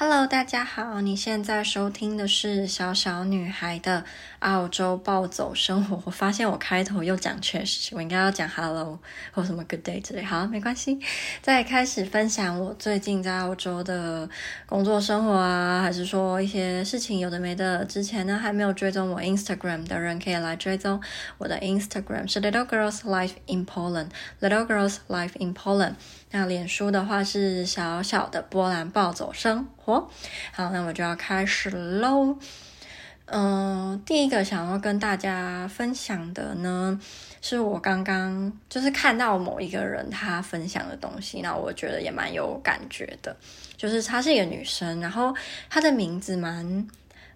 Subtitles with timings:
[0.00, 4.04] Hello，大家好，你现在收听的是小小女孩的
[4.38, 6.00] 澳洲暴走生活。
[6.04, 8.96] 我发现我开头又讲错我应该要讲 Hello
[9.32, 10.22] 或什么 Good day 之类。
[10.22, 11.00] 好，没关系。
[11.42, 14.30] 在开始分享我最近在澳洲的
[14.66, 21.02] 工作生活啊，还是说一些事情有的没的之前呢，还没有追踪我 Instagram 的人可以来追踪
[21.38, 25.94] 我的 Instagram 是 Little Girls Life in Poland，Little Girls Life in Poland。
[26.30, 30.10] 那脸书的话是小小的波兰暴走生活。
[30.52, 32.36] 好，那我就要开始喽。
[33.24, 37.00] 嗯，第一个想要跟大家分享的呢，
[37.40, 43.34] 是我刚刚就是看到某一个人他分享的东西，那我觉得也蛮有感觉的。
[43.76, 45.34] 就是她是一个女生，然后
[45.70, 46.86] 她的名字蛮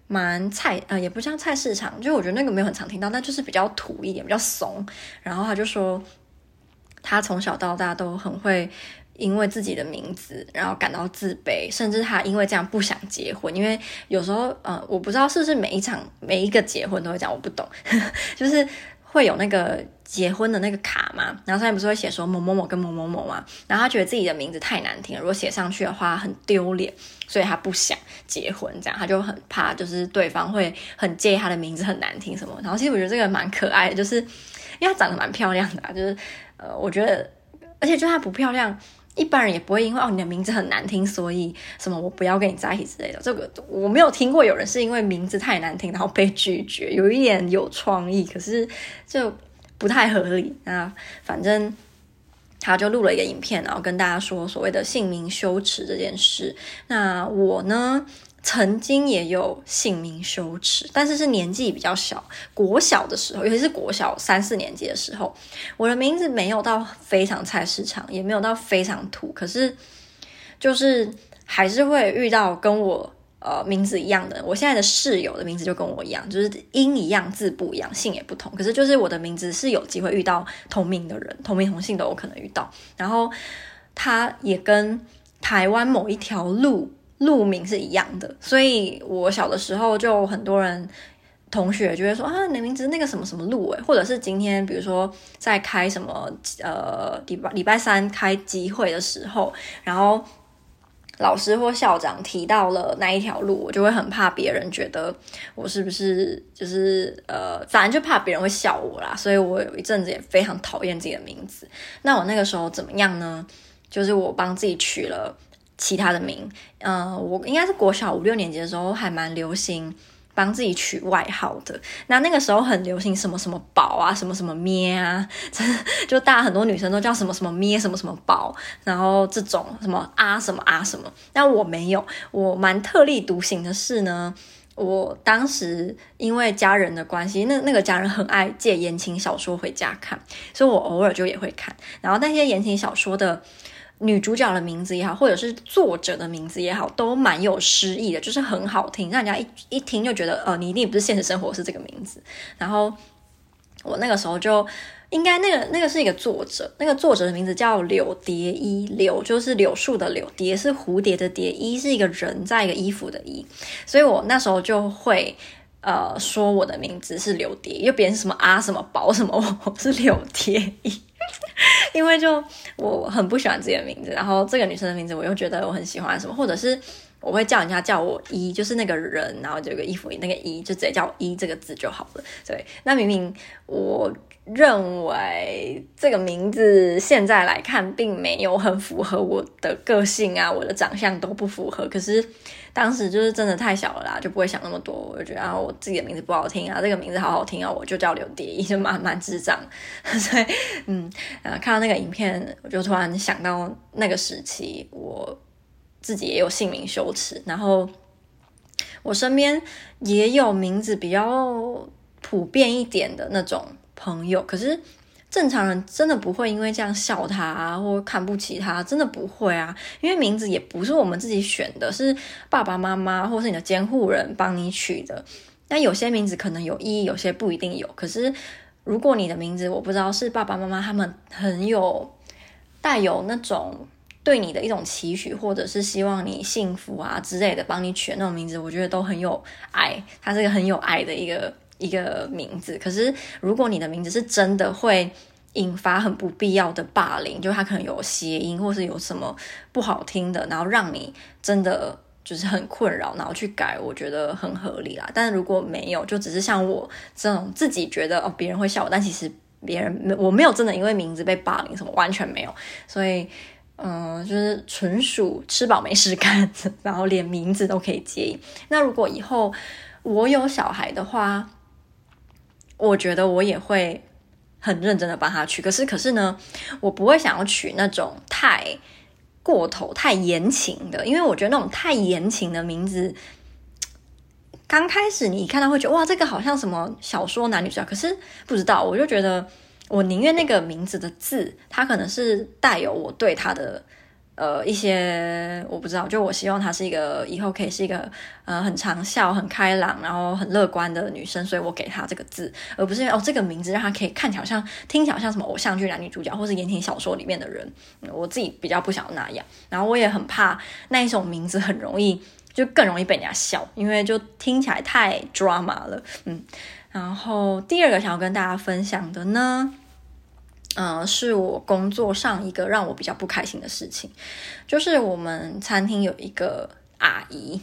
[0.07, 4.85] 蛮菜，呃，也不像菜市场，就我觉得那个没有很常听到，但就是比较土一点，比较怂。
[5.23, 5.99] 然后她就说。
[7.03, 8.67] 他从小到大都很会
[9.15, 13.55] 因为自己的名字，然后感到自卑，甚至他因为这样不想结婚。
[13.55, 17.67] 因为有时候，呃，我不知道是不是每一场每一个结婚都会讲，我不懂，
[18.35, 18.67] 就是
[19.03, 26.91] 会有那个结婚的那个卡嘛，然后上面不是会写说某某某跟某某某嘛，然后他觉得自己的名字太难听了，如果写上去的话很丢脸，
[27.27, 32.59] 所以他不想结婚，这样他就很怕，就是对方会很介意他的名字很难听什么。
[32.63, 34.15] 然后其实我觉得这个蛮可爱的，就是
[34.79, 36.17] 因为他长得蛮漂亮的，就是。
[36.63, 37.29] 呃，我觉得，
[37.79, 38.79] 而且就她不漂亮，
[39.15, 43.19] 一般人也不会因为哦你的名字很难听，所以什么我不要跟你在一起之类的。
[43.21, 48.65] 这个我没有听过有人是因为名字太难听然后被拒绝，有一点有创意，可是
[49.05, 49.35] 就
[49.77, 50.55] 不太合理。
[50.63, 50.89] 那
[51.21, 51.75] 反正
[52.61, 56.55] 他就录了一个影片，然后跟大家说所谓的姓名羞耻这件事。
[56.87, 58.05] 那我呢？
[58.45, 62.21] 曾经也有姓名羞耻，但是是年纪比较小，
[62.53, 65.33] 国小的时候，尤其是国小三四年级的时候，
[65.77, 69.73] 我的名字没有到非常菜市场，也没有到非常土，可是
[70.59, 71.09] 就是
[71.45, 73.09] 还是会遇到跟我
[73.39, 74.43] 呃名字一样的。
[74.45, 82.69] 我现在的室友的名字就跟我一样，就是音一样，字不一样，姓也不同，可是就是我的名字是有机会遇到同名的人，同名同姓都有可能遇到。
[82.97, 83.31] 然后
[83.95, 84.99] 他也跟
[85.39, 86.91] 台湾某一条路。
[87.25, 90.87] 路名是一样的，所以我小的时候就很多人
[91.51, 96.31] 同学就会说啊，你的名字那个什么什么路诶，或者是今天比如说在开什么
[96.63, 99.53] 呃礼拜礼拜三开集会的时候，
[99.83, 100.23] 然后
[101.19, 105.15] 老师或校长提到了那一条路，我就会很怕别人觉得
[105.53, 111.67] 我是不是就是呃，反正就怕别人会笑我啦，所以我有一阵子也非常讨厌自己的名字。
[112.01, 113.45] 那我那个时候怎么样呢？
[113.91, 115.37] 就是我帮自己取了。
[115.77, 119.93] 其他的名，呃，我应该是国小五六年级的时候还蛮流行
[120.35, 121.79] 帮自己取外号的。
[122.07, 125.27] 那那个时候很流行什么什么宝啊，什么什么咩啊，
[126.07, 131.11] 就大家很多女生都叫什么什么咩，什么什么宝，然后这种什么啊什么啊什么。
[131.31, 134.33] 但我没有，我蛮特立独行的是呢，
[134.75, 140.19] 我当时因为家人的关系，那那个家人很爱借言情小说回家看，
[140.53, 141.75] 所以我偶尔就也会看。
[142.01, 143.41] 然后那些言情小说的。
[144.03, 152.21] 女主角的名字也好，或者是作者的名字也好，都蛮有诗意的，就是很好听，让人家一一听就觉得，呃，你一定不是现实生活是这个名字。
[152.57, 152.93] 然后
[153.83, 154.65] 我那个时候就
[155.09, 163.45] 应该那个那个是一个作者，那个作者的名字叫柳蝶衣，柳就是柳树的柳，蝶是蝴蝶的蝶，衣是一个人在一个衣服的衣，
[163.85, 165.35] 所以我那时候就会
[165.81, 171.01] 呃说我的名字是柳蝶，因为别人是什么啊什么宝什么，我是柳蝶衣。
[171.93, 172.43] 因为就
[172.75, 176.79] 我很不喜欢自己的名字，然后这个女生的名字我又觉得我很喜欢什么，或者是
[177.21, 182.23] 我会叫人家叫我一，就是那个人，然后就有个衣服那个一，就直接叫我一这个字就好了。
[182.45, 183.33] 对，那明明
[183.65, 184.11] 我
[184.45, 192.23] 认为这个名字现在来看并没有很符合我的个性啊，我的长相都不符合，可是。
[192.75, 194.95] 当时就是真的太小了啦，就不会想那么多。
[194.95, 199.59] 我就觉得啊，我自己的名字不好听啊，这个名字好好听啊，我就叫刘蝶衣，就蛮蛮智障。
[200.03, 200.45] 所以，
[200.87, 201.07] 嗯，
[201.43, 205.39] 呃，看到那个影片，我就突然想到那个时期，我
[206.01, 207.87] 自己也有姓名羞耻，然后
[209.03, 209.61] 我身边
[209.99, 211.87] 也有名字比较
[212.21, 213.63] 普遍一点的那种
[214.03, 214.79] 朋友，可是。
[215.33, 219.75] 正常人真的不会因为这样笑他啊，或看不起他，真的不会啊。
[219.99, 222.15] 因为名字也不是我们自己选的，是
[222.51, 225.25] 爸爸妈妈或是你的监护人帮你取的。
[225.69, 227.89] 那有些名字可能有意义，有些不一定有。
[227.95, 228.31] 可是
[228.83, 232.13] 如果你的名字我不知道是爸爸妈妈他们很有
[232.79, 233.87] 带有那种
[234.23, 240.03] 对你的一种期许，或者是希望你幸福啊之类的，帮你取那种名字，我觉得都很有爱。
[240.21, 241.51] 它是一个很有爱的一个。
[241.77, 245.09] 一个名字，可是如果你的名字是真的会
[245.53, 249.35] 引发很不必要的霸凌，就它可能有谐音或是有什么
[249.71, 255.09] 不好听的，然后让你真的就是很困扰，然后去改，我觉得很合理啦。
[255.13, 259.29] 但如果没有，就只是像我这种自己觉得哦，别人会笑我，但其实
[259.65, 262.55] 别人我没有真的因为名字被霸凌什么，完全没有。
[262.87, 263.27] 所以，
[263.75, 266.49] 嗯、就是纯属吃饱没事干，
[266.81, 268.39] 然后连名字都可以介意。
[268.69, 269.53] 那如果以后
[270.01, 271.49] 我有小孩的话，
[272.87, 274.03] 我觉得我也会
[274.59, 275.61] 很认真的帮他取。
[275.61, 276.37] 可是，可是呢，
[276.79, 278.77] 我不会想要取那种太。
[279.45, 283.13] 过头太言情的，因为我觉得那种太言情的名字，
[284.65, 289.45] 刚开始你一看到会觉得哇，这个好像什么小说男女主角，可是不知道，我就觉得
[289.89, 293.83] 我宁愿那个名字的字，它可能是带有我对他的。
[294.35, 298.09] 呃，一些我不知道，就我希望她是一个以后可以是一个
[298.45, 307.71] 呃很长效、很开朗，然后很乐观的女生，所以我给她这个字，而不是哦这个名字让她可以看起来好像听起来好像什么偶像剧男女主角或是言情小说里面的人，
[308.11, 310.59] 我自己比较不想那样，然后我也很怕
[310.89, 312.19] 那一种名字很容易
[312.53, 316.43] 就更容易被人家笑，因为就听起来太 drama 了，嗯，
[316.89, 319.73] 然后第二个想要跟大家分享的呢。
[320.75, 324.09] 嗯、呃，是我工作上一个让我比较不开心的事情，
[324.67, 327.61] 就是我们餐厅有一个阿姨，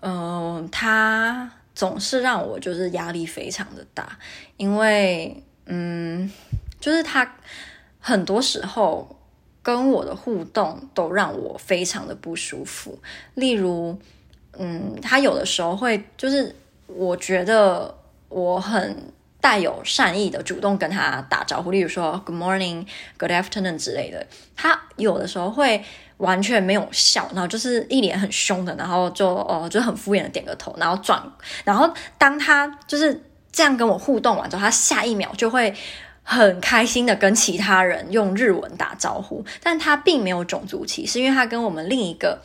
[0.00, 4.18] 嗯、呃，她总是让我就是压力非常的大，
[4.58, 6.30] 因为嗯，
[6.78, 7.36] 就是她
[7.98, 9.16] 很多时候
[9.62, 12.98] 跟我的互动都让我非常的不舒服，
[13.34, 13.98] 例如，
[14.58, 16.54] 嗯，她有的时候会就是
[16.86, 17.94] 我觉得
[18.28, 19.10] 我很。
[19.42, 22.86] 带有善意的主动跟他打招呼，例如说 Good morning,
[23.18, 24.24] Good afternoon 之类的。
[24.56, 25.84] 他有的时候会
[26.18, 31.20] 完全没有笑，然后就是一脸很凶的，然后就哦就很敷衍的点个头，然后转。
[31.64, 35.74] 然后当他就是这样跟我互动完之后，他下一秒就会
[36.22, 42.40] 很开心的跟其他人用日文打招呼，但他并没有种族歧视，因为他跟我们另一个。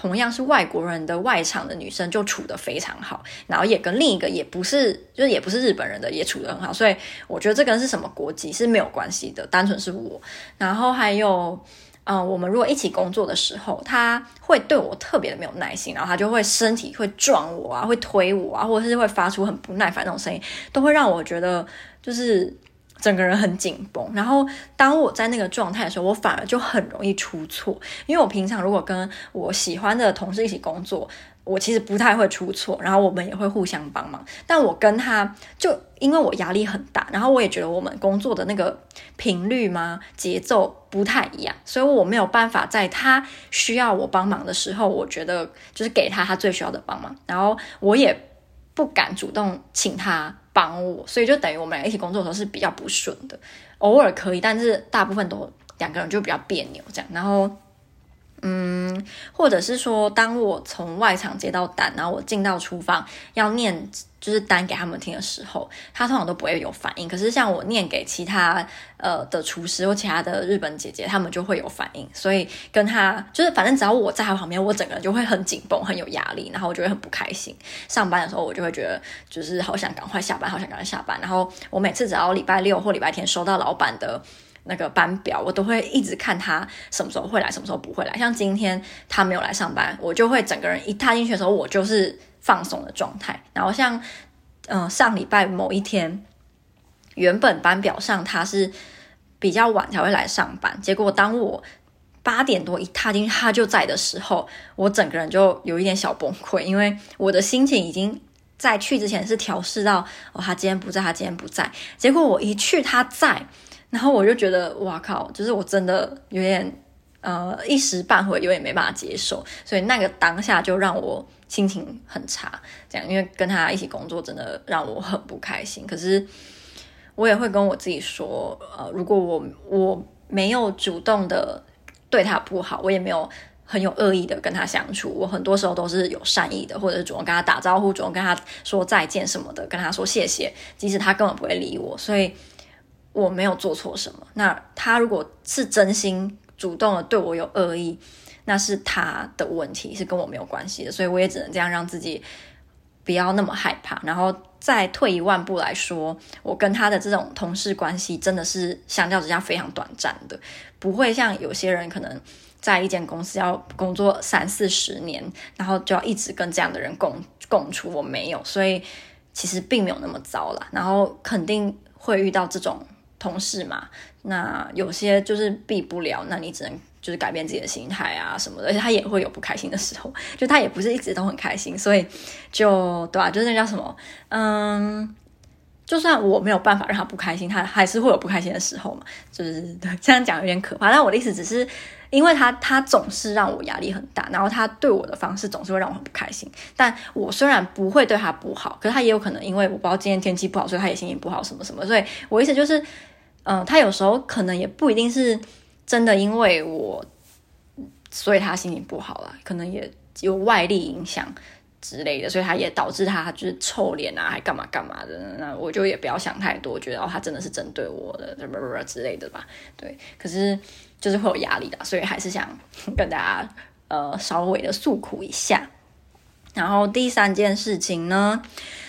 [0.00, 6.94] 同样是外国人的外场的女生就处得非常好，然后也跟另一个也不是，就是也不是日本人的也处得很好，所以
[7.26, 10.22] 我觉得这跟是什么国籍是没有关系的，单纯是我。
[10.56, 11.58] 然后还有，
[12.04, 20.40] 嗯、我们如果一起工作的时候，他会对我特别的没有耐心，然后他就会身体会撞我啊，会推我啊，或者是会发出很不耐烦那种声音，
[20.72, 21.66] 都会让我觉得
[22.00, 22.56] 就是。
[23.00, 24.46] 整个人很紧绷，然后
[24.76, 27.78] 当我在那个状态的时候，我反而就很容易出错。
[28.06, 31.08] 因为我平常如果跟我喜欢的同事一起工作，
[31.44, 34.22] 我其实不太会出错，然后我们也会互相帮忙。
[34.46, 38.78] 但我跟他就因为我压力很大，然后我也觉得我们工作的那个
[39.16, 48.27] 频率嘛，节奏不太一样，所以我没有办法在他需要我帮忙的时候，我觉得就是给他他最需要的帮忙，然后我也
[48.78, 50.32] 不敢主动请他。
[50.52, 53.38] 帮我，所以就等于我们俩一起工作的时候是比较不顺的，
[53.78, 55.48] 偶尔可以，但是大部分都
[55.78, 57.08] 两个人就比较别扭这样。
[57.12, 57.48] 然后，
[58.42, 63.04] 嗯，或者是说，当我从外场接到单，然后我进到厨房
[63.34, 63.88] 要念。
[64.20, 67.06] 就是单给他们听的时候，他通常都不会有反应。
[67.06, 72.06] 可是像我念给其他呃的厨师或其他的日本姐姐，他们就会有反应。
[72.12, 77.56] 所以跟他就是，反正只要我在他旁边，我整个人就会很紧绷，很有压力，然后我就会很不开心。
[77.86, 79.00] 上班的时候，我就会觉得
[79.30, 81.16] 就是好想赶快下班，好想赶快下班。
[81.20, 84.20] 然后我每次只要礼拜六或礼拜天收到老板的
[84.68, 88.16] 那个班表，我都会一直看他什么时候会来，什么时候不会来。
[88.16, 92.16] 像今天他没有来上班，我就会整个人一踏进去的时候，我就是。
[92.40, 94.00] 放松的状态，然后像，
[94.68, 96.24] 嗯、上礼拜某一天，
[97.16, 98.72] 原本班表上他是
[99.38, 101.62] 比较晚才会来上班，结果当我
[102.22, 108.18] 八点多一踏进去，他就在的时候，我整个人就有一点小崩溃，因为我的心情已经
[108.56, 113.44] 在去之前是调试到哦，他今天不在，他今天不在，结果我一去他在，
[113.90, 116.72] 然后我就觉得哇靠，就是我真的有点
[117.20, 121.26] 呃一时半会有点没办法接受，所以那个当下就让我。
[121.48, 125.86] 心情很差，这样，因为跟他一起工作真的让我很不开心。
[125.86, 126.22] 可是
[127.14, 131.64] 我也会跟我自己说，呃，如果我我没有主动的
[132.10, 133.26] 对他不好，我也没有
[133.64, 142.30] 很有恶意的跟他相处，我很多时候都是有善意的，或者是主动跟他打招呼，主动跟他说再见什么的，跟他说谢谢，即使他根本不会理我，所以
[143.18, 144.26] 我没有做错什么。
[144.34, 147.98] 那他如果是真心主动的对我有恶意，
[148.44, 152.22] 那是他的问题，是跟我没有关系的，所以我也只能这样让自己
[153.04, 154.00] 不要那么害怕。
[154.04, 160.38] 然后再退一万步来说，我跟他的这种同事关系真的是相较之下非常短暂的，
[160.78, 162.20] 不会像有些人可能
[162.60, 165.24] 在一间公司要工作三四十年，
[165.56, 167.16] 然后就要一直跟这样的人共
[167.48, 167.90] 共处。
[167.90, 168.82] 我没有，所以
[169.32, 170.68] 其实并没有那么糟啦。
[170.70, 172.84] 然后肯定会遇到这种
[173.18, 173.88] 同事嘛，
[174.22, 176.72] 那有些就是避不了，那你只能。
[177.00, 182.04] 就是改变自己的心态啊什么的，而且他也会有不开心的时候， 就他也不是一直都很开心，所以
[182.50, 183.30] 就对吧、啊？
[183.30, 183.96] 就是那叫什么，
[184.30, 185.14] 嗯，
[185.86, 189.02] 就算我没有办法让他不开心，他还是会有不开心的时候嘛。
[189.30, 191.66] 就是这样讲有点可怕，但我的意思只是，
[192.10, 196.50] 因为他他总是让我压力很大，然后他对我的方式总是会让我很不开心。
[196.76, 201.86] 但我虽然不会对他不好，可是他也有可能因为我不知道今天天气不好，所以他也心情不好什么什么。
[201.86, 202.82] 所以我意思就是，
[203.44, 205.38] 嗯、他有时候可能也不一定是。
[205.88, 207.02] 真的因为我，
[208.10, 211.26] 所以他心情不好了，可能也有外力影响
[211.80, 215.18] 之类的，所以他也导致他就是臭脸啊，还干嘛干嘛的。
[215.38, 218.36] 那我就也不要想太多，觉得哦，他真的是针对我的，
[218.84, 219.46] 之类的吧。
[219.78, 220.58] 对，可是
[221.00, 222.48] 就是会有压力的，所以还是想
[222.96, 223.48] 跟大家
[223.88, 225.68] 呃稍微的诉苦一下。
[226.54, 228.42] 然后第三件事情呢，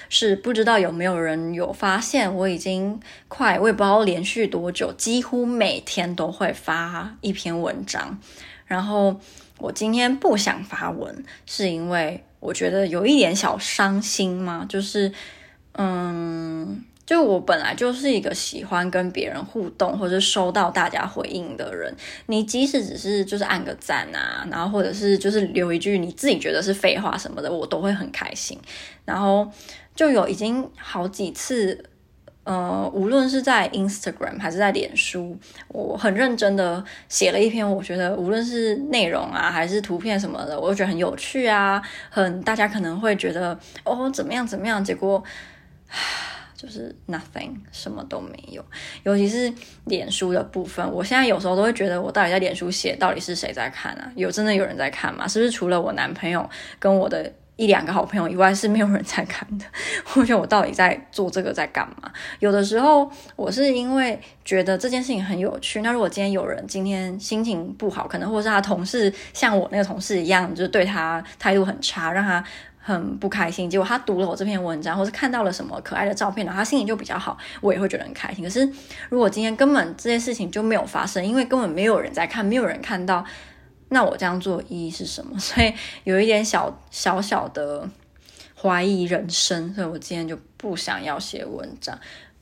[0.09, 8.19] 是不知道有没有人有发现，我已经快我也不知道连续多久，几乎每天都会发一篇文章。
[8.65, 9.19] 然后
[9.59, 15.11] 我今天不想发文，是因为我觉得有一点小伤心嘛，就是
[15.73, 16.83] 嗯。
[17.09, 21.91] 就我本来就是一个喜欢跟别人互动，或者收到大家回应的人。
[22.27, 28.55] 你即使只是就是按个赞啊，然后或者是就是留一句你自己觉得是废话什么的，我都会很开心。
[29.05, 29.51] 然后
[29.95, 31.83] 就有已经好几次，
[32.43, 35.35] 呃，无论是在 Instagram 还是在脸书，
[35.69, 45.23] 我很认真的写了一篇，我觉得无论是内容啊还是图片什么的，我都觉得很有趣啊，很大家可能会觉得哦怎么样怎么样，结果。
[46.61, 48.61] 就是 nothing，什么都没有。
[49.03, 49.53] 尤其是
[49.85, 54.11] 脸书的部分，我现在有时候都会觉得，我到底在脸书写，到底是谁在看啊？
[54.17, 55.25] 有真的有人在看吗？
[55.25, 59.65] 是不是除了我男朋友跟我的一两个好朋友以外，是没有人在看的？
[60.15, 62.11] 我觉得我到底在做这个在干嘛？
[62.39, 65.81] 有的时候我是因为觉得这件事情很有趣。
[65.81, 72.43] 那如果今天有人今天心情不好，可能或者是他同事像我那个同事一样，就对他态度很差，让他。
[72.89, 78.43] 很不开心，结果他读了我这篇文章，或是看到了什么可爱的照片，然后他心情就比较好，我也会觉得很开心。
[78.43, 78.67] 可是
[79.09, 83.23] 如果今天根本这件事情就没有发生，因为根本没有人在看，没有人看到，
[83.89, 85.37] 那我这样做意义是什么？
[85.39, 87.87] 所以有一点小小小的
[88.55, 91.97] 怀疑人生，所以我今天就不想要写文章。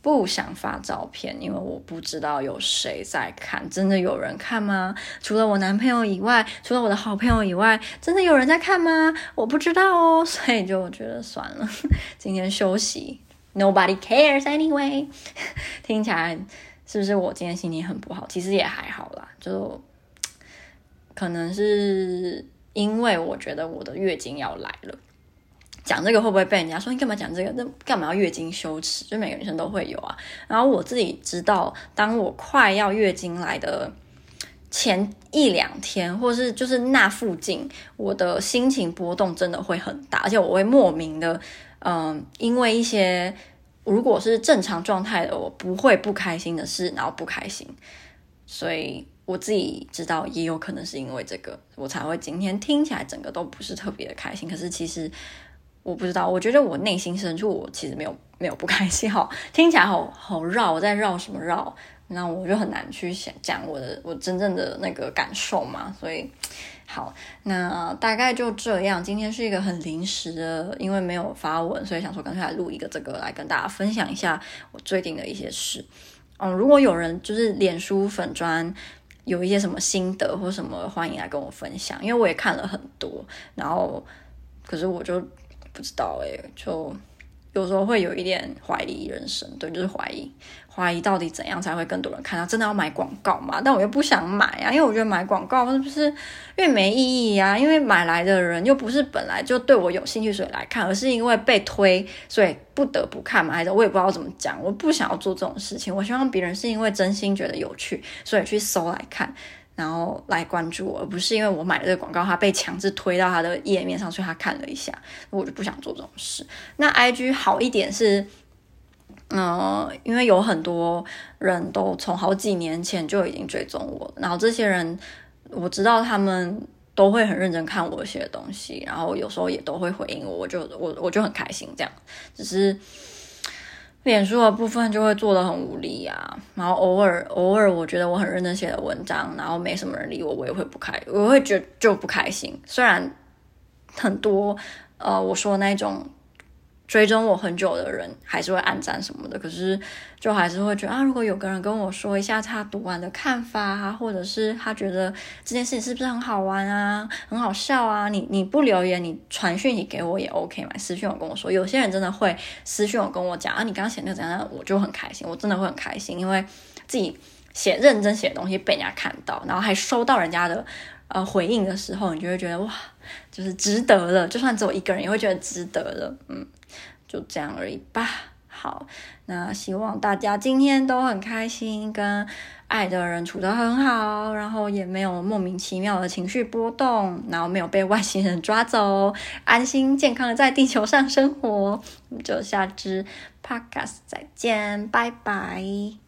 [0.08, 3.70] 不想发照片，因为我不知道有谁在看。
[3.70, 4.96] 真的有人看吗？
[5.22, 9.14] 除了我男朋友以外，除了我的好朋友以外，真的有人在看吗？
[9.36, 11.70] 我不知道哦， 所以就觉得算了，
[12.18, 13.20] 今天休息。
[13.54, 15.08] Nobody cares anyway。
[15.84, 16.40] 听起来
[16.86, 18.26] 是不是我今天心情很不好？
[18.30, 19.84] 其实也还好啦，就
[21.14, 24.98] 可能是因为我觉得我的月经要来了。
[25.88, 27.50] 讲这个会不会被人家说你干嘛讲这个？
[27.54, 29.06] 那干嘛要月经羞耻？
[29.06, 30.18] 就每个女生都会有啊。
[30.46, 33.90] 然后我自己知道，当我快要月经来的
[34.70, 41.40] 前一两天，或是就是那附近，我的心情波动真的会很大，而且我会莫名的，
[41.80, 43.34] 嗯，因为一些
[43.86, 47.66] 如果是正常状态的，我不会不开心的事，然后不开心。
[48.46, 54.50] 所以我自己知道，也有可能是因为这个，我才会今天听起来整个都不是特别的开心。
[54.50, 55.10] 可是其实。
[55.88, 61.74] 我不知道，我觉得我内心深处，我其实没有没有不开心，好，听起来好好绕，我在绕什么绕？
[62.10, 65.96] 那我就很难去想讲我的我真正的那个感受嘛。
[65.98, 66.30] 所以，
[66.86, 67.14] 好，
[67.44, 69.02] 那大概就这样。
[69.02, 74.38] 今天是一个很临时的，因为没有发文，所以想说干脆来录一个这个来跟大家分享一下
[74.74, 75.86] 我最近的一些事。
[76.38, 78.76] 嗯，如果有人就是脸书粉砖
[79.24, 83.24] 有一些什么心得或什么，欢迎来跟我分享，因为我也看了很多，
[83.56, 84.06] 然后
[84.66, 85.26] 可是我就。
[85.78, 86.92] 不知道哎，就
[87.54, 90.32] 有时候会有一点怀疑人生，对，就是怀疑，
[90.68, 92.44] 怀疑到底怎样才会更多人看到？
[92.48, 93.62] 真的要买广告吗？
[93.64, 96.06] 但我又不想买啊，因为我觉得买广告是不是
[96.56, 97.56] 因为没意义呀？
[97.56, 105.96] 因为买来的人又不是本来就对我有兴趣所以来看，而是因为被推所以不得不看嘛，还是我也不知道怎么讲，我不想要做这种事情。
[105.96, 109.32] 我希望别人是因为真心觉得有趣，所以去搜来看。
[109.78, 114.92] 然后来关注我，而不是因为我买了这个广告，他被强制推到他的页面上，所以他看了一下，
[115.30, 116.44] 我就不想做这种事。
[116.78, 118.26] 那 IG 好一点是，
[119.30, 121.06] 嗯、因为有很多
[121.38, 124.98] 人都从好几年前就已经追踪我，然后这些人
[125.52, 126.60] 我知道他们
[126.96, 131.92] 都会很认真看我写的东西，然后有时候也都会回应我，我就我我就很开心这样，
[132.34, 132.76] 只是。
[134.08, 142.58] 脸书的部分就会做的很无力啊，然后偶尔偶尔我觉得我很认真写的文章，然后没什么人理我，我也会不开，我会觉就不开心。
[142.66, 143.12] 虽然
[143.94, 144.56] 很多
[144.98, 146.08] 呃我说那种
[146.88, 149.78] 追踪我很久的人还是会暗赞什么的，可是
[150.18, 155.12] 就还是会觉得啊，如果有个人跟我说一下他读完的看法，或者是他觉得
[155.44, 166.42] 这件事情是不是很好玩啊，很好笑啊，你你不留言，你传讯息给我也 OK 嘛，私讯我跟我说，有些人真的会私讯我跟我讲啊，你刚刚写那怎样，我就很开心，我真的会很开心，因为
[166.88, 167.20] 自己
[167.54, 170.66] 写认真写的东西被人家看到，然后还收到人家的
[171.10, 172.74] 呃回应的时候，你就会觉得哇，
[173.30, 176.48] 就是值得了，就算只有一个人也会觉得值得了，嗯。
[177.08, 178.08] 就这样而已吧。
[178.50, 178.88] 好，
[179.28, 182.28] 那希望大家今天都很开心，跟
[182.68, 191.80] 爱的人处得很好，然后也没有莫名其妙的情绪波动，然后没有被外星人抓走，安心健康的在地球上生活。
[192.10, 193.06] 我们就下支
[193.46, 196.07] Podcast 再见，拜拜。